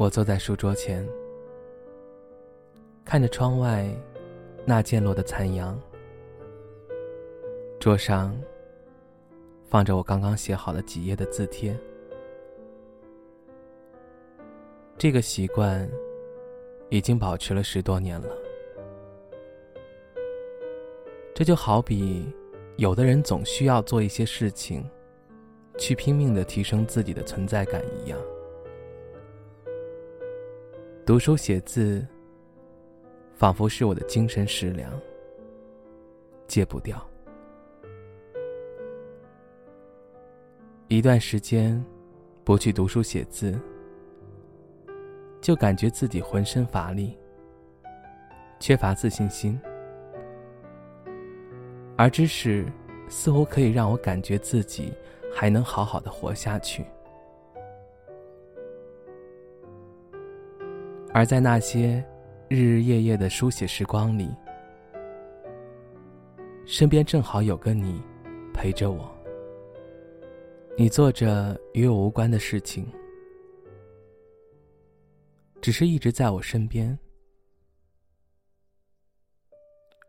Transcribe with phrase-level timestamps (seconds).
[0.00, 1.06] 我坐在书桌前，
[3.04, 3.86] 看着窗外
[4.64, 5.78] 那渐落的残阳。
[7.78, 8.34] 桌上
[9.68, 11.78] 放着我刚刚写好的几页的字帖。
[14.96, 15.86] 这个习惯
[16.88, 18.28] 已经保持了十多年了。
[21.34, 22.26] 这就好比，
[22.76, 24.82] 有的人总需要做一些事情，
[25.76, 28.18] 去拼命的提升自己的存在感一样。
[31.06, 32.06] 读书写字，
[33.34, 34.92] 仿佛是我的精神食粮，
[36.46, 37.04] 戒不掉。
[40.88, 41.82] 一段时间
[42.44, 43.58] 不去读书写字，
[45.40, 47.18] 就感觉自己浑身乏力，
[48.60, 49.58] 缺乏自信心，
[51.96, 52.66] 而知识
[53.08, 54.92] 似乎可以让我感觉自己
[55.34, 56.84] 还能好好的活下去。
[61.12, 62.04] 而在那些
[62.48, 64.32] 日日夜夜的书写时光里，
[66.64, 68.00] 身边正好有个你
[68.54, 69.10] 陪着我。
[70.78, 72.90] 你做着与我无关的事情，
[75.60, 76.96] 只是一直在我身边。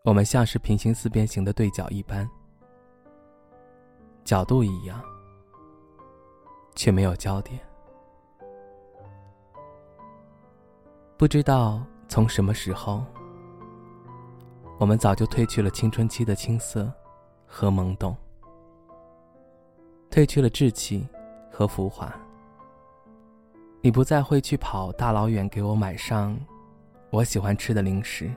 [0.04, 2.30] 我们像是平行四边形的对角一般，
[4.24, 5.04] 角度一样，
[6.76, 7.60] 却没有焦点。
[11.22, 13.05] 不知道从什么时候，
[14.80, 16.92] 我们早就褪去了青春期的青涩
[17.45, 18.17] 和懵懂，
[20.10, 21.08] 褪去了稚气
[21.52, 22.11] 和浮华。
[23.81, 26.36] 你不再会去跑大老远给我买上
[27.11, 28.27] 我喜欢吃的零食，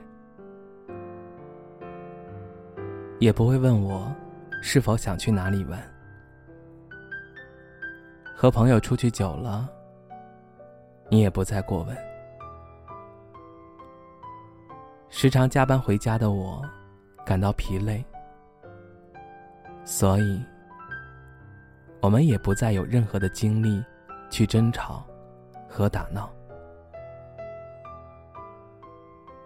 [3.17, 4.13] 也不会问我
[4.61, 5.81] 是否想去哪里玩。
[8.35, 9.67] 和朋友出去久了，
[11.09, 12.04] 你也不再过问。
[15.17, 16.61] 时常加班回家的我，
[17.25, 18.03] 感到疲累，
[19.85, 20.43] 所以，
[22.01, 23.81] 我们也不再有任何的精力
[24.29, 25.07] 去争吵
[25.69, 26.29] 和打闹。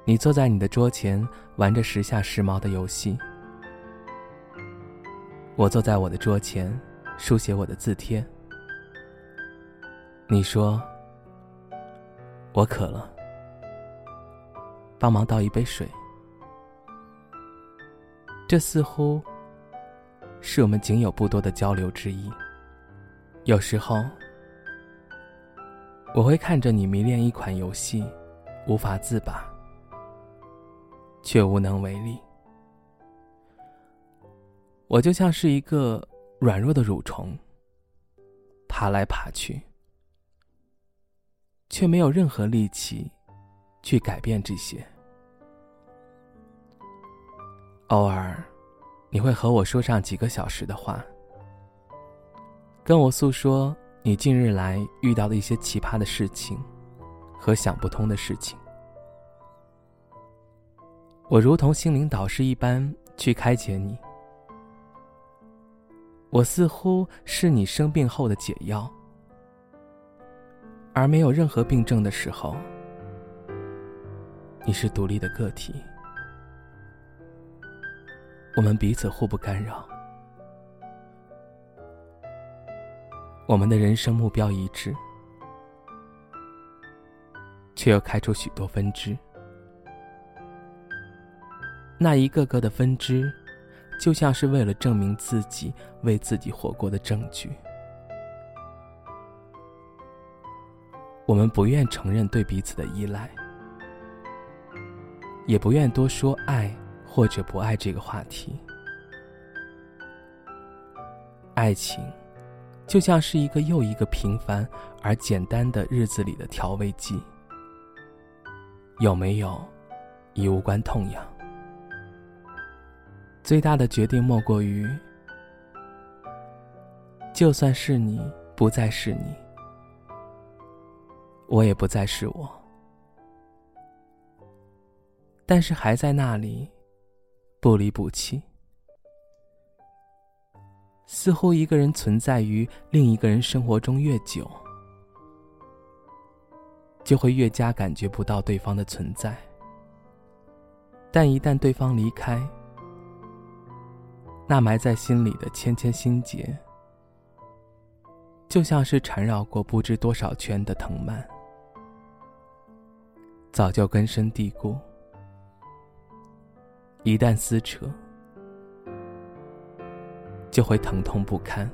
[0.06, 1.24] 你坐在你的桌前
[1.58, 3.16] 玩着时下时髦的游戏，
[5.56, 6.68] 我坐在我的桌前
[7.16, 8.26] 书写我的字帖。
[10.28, 10.82] 你说
[12.54, 13.14] ：“我渴了。”
[15.00, 15.88] 帮忙倒一杯水，
[18.48, 19.22] 这似乎
[20.42, 22.30] 是我们仅有不多的交流之一。
[23.46, 24.04] 有时候，
[26.14, 28.04] 我会看着你迷恋一款游戏，
[28.68, 29.50] 无法自拔，
[31.24, 32.20] 却无能为力。
[34.88, 36.06] 我就像是一个
[36.40, 37.38] 软弱的蠕虫，
[38.68, 39.62] 爬来爬去，
[41.70, 43.10] 却没有任何力气。
[43.82, 44.86] 去改变这些。
[47.88, 48.44] 偶尔，
[49.10, 51.04] 你会和我说上几个小时的话，
[52.84, 56.58] 跟我诉说你近日来遇到的一些奇葩的事情
[57.40, 58.58] 和想不通的事情。
[61.28, 63.98] 我如同心灵导师一般去开解你，
[66.30, 68.88] 我似乎是你生病后的解药，
[70.94, 72.56] 而没有任何病症的时候。
[74.70, 75.84] 你是独立的个体，
[78.56, 79.84] 我们彼此互不干扰，
[83.48, 84.96] 我们的人生目标一致，
[87.76, 89.18] 却又开出许多分支。
[91.98, 93.28] 那一个个的分支，
[94.00, 95.74] 就像是为了证明自己
[96.04, 97.52] 为自己活过的证据。
[101.26, 103.28] 我们不愿承认对彼此的依赖。
[105.50, 106.72] 也不愿多说爱
[107.04, 108.56] 或者不爱这个话题。
[111.56, 112.06] 爱情，
[112.86, 114.66] 就像是一个又一个平凡
[115.02, 117.20] 而简单的日子里的调味剂，
[119.00, 119.60] 有没有，
[120.36, 121.28] 已无关痛痒。
[123.42, 124.88] 最大的决定莫过于，
[127.34, 128.22] 就算是你
[128.56, 129.34] 不再是你，
[131.48, 132.59] 我也不再是我，
[135.50, 136.70] 但是还在那里，
[137.60, 138.40] 不离不弃。
[141.08, 144.48] 似乎一个人存在于另一个人生活中越久，
[147.04, 149.36] 就会越加感觉不到对方的存在。
[151.12, 152.40] 但一旦对方离开，
[154.48, 156.56] 那埋在心里的千千心结，
[158.48, 161.28] 就像是缠绕过不知多少圈的藤蔓，
[163.52, 164.78] 早就根深蒂固。
[167.04, 167.90] 一旦撕扯，
[170.52, 171.70] 就会疼痛不堪。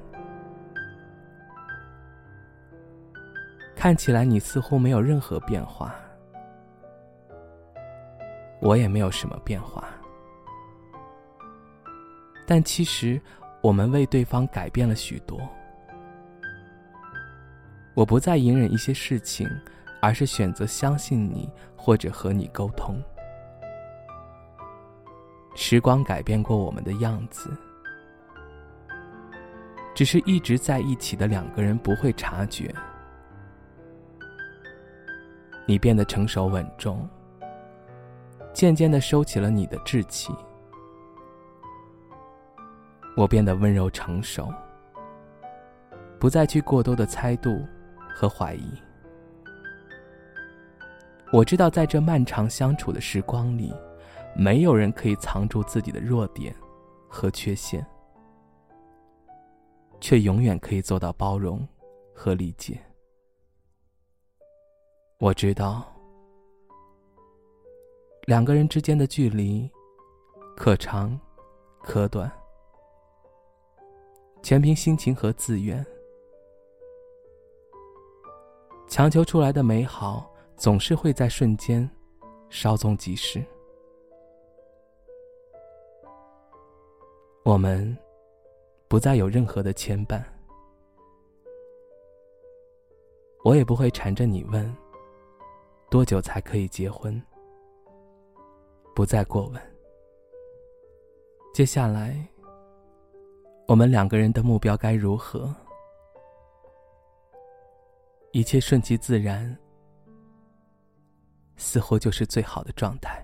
[3.75, 5.93] 看起来你似乎没有任何变化。
[8.61, 9.83] 我也没有什么变化，
[12.47, 13.21] 但其实
[13.61, 15.39] 我们为对方改变了许多。
[17.93, 19.47] 我不再隐忍一些事情，
[20.01, 22.99] 而是选择相信你，或者和你沟通。
[25.55, 27.49] 时光改变过我们的样子，
[29.95, 32.73] 只是一直在一起的两个人不会察觉。
[35.65, 37.07] 你变得成熟稳重。
[38.53, 40.33] 渐渐的收起了你的志气，
[43.17, 44.53] 我变得温柔成熟，
[46.17, 47.65] 不再去过多的猜度
[48.15, 48.71] 和怀疑。
[51.33, 53.73] 我知道，在这漫长相处的时光里，
[54.37, 56.53] 没有人可以藏住自己的弱点
[57.07, 57.85] 和缺陷，
[60.01, 61.65] 却永远可以做到包容
[62.13, 62.79] 和理解。
[65.19, 65.91] 我知道。
[68.25, 69.69] 两个人之间的距离，
[70.57, 71.17] 可长，
[71.83, 72.31] 可短，
[74.41, 75.85] 全凭心情和自愿。
[78.87, 80.27] 强求出来的美好，
[80.57, 81.87] 总是会在瞬间，
[82.49, 83.45] 稍纵即逝。
[87.45, 87.95] 我们，
[88.87, 90.19] 不再有任何的牵绊，
[93.43, 94.75] 我也不会缠着你问，
[95.91, 97.21] 多久才可以结婚。
[98.95, 99.61] 不再过问。
[101.53, 102.27] 接下来，
[103.67, 105.53] 我们两个人的目标该如何？
[108.31, 109.55] 一切顺其自然，
[111.57, 113.23] 似乎就是最好的状态。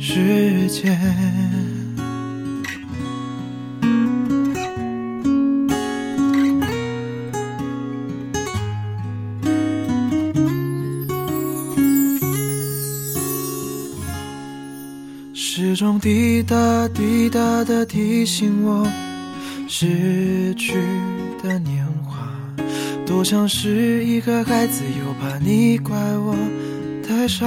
[0.00, 0.96] 世界。
[15.34, 18.86] 时钟滴答滴答的提醒我，
[19.66, 20.74] 逝去
[21.42, 22.16] 的年华，
[23.04, 26.36] 多像是一个孩子，又怕你怪我
[27.06, 27.46] 太傻。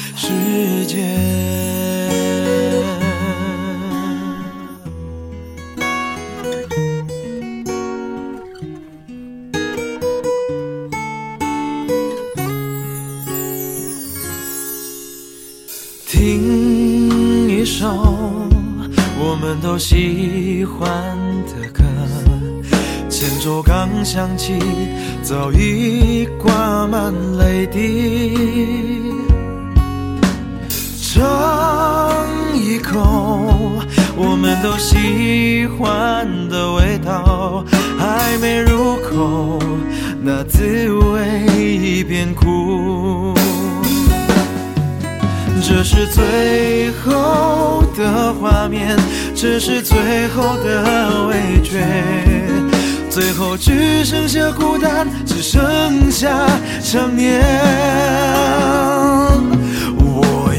[0.21, 1.01] 世界。
[17.65, 17.87] 首
[19.17, 21.83] 我们都喜欢的歌，
[23.09, 24.53] 前奏刚响起，
[25.23, 29.30] 早已挂满泪滴。
[31.21, 32.25] 尝
[32.55, 33.79] 一口
[34.17, 37.63] 我们都喜欢的味道，
[37.95, 39.59] 还没入口，
[40.19, 43.35] 那滋味已变苦。
[45.61, 48.97] 这是最后的画面，
[49.35, 51.85] 这是最后的味觉，
[53.11, 56.47] 最后只剩下孤单，只剩下
[56.81, 57.43] 想念。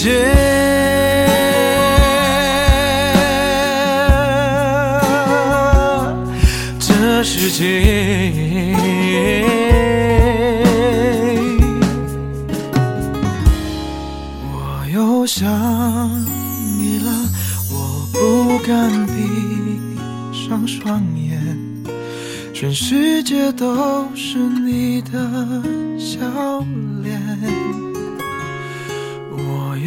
[0.00, 0.08] 界。
[6.78, 8.74] 这世界。
[14.44, 15.48] 我又想
[16.78, 17.10] 你了，
[17.72, 17.74] 我
[18.12, 19.12] 不敢闭
[20.32, 21.28] 上双眼，
[22.54, 25.18] 全世界都是你的
[25.98, 26.18] 笑
[27.02, 27.17] 脸。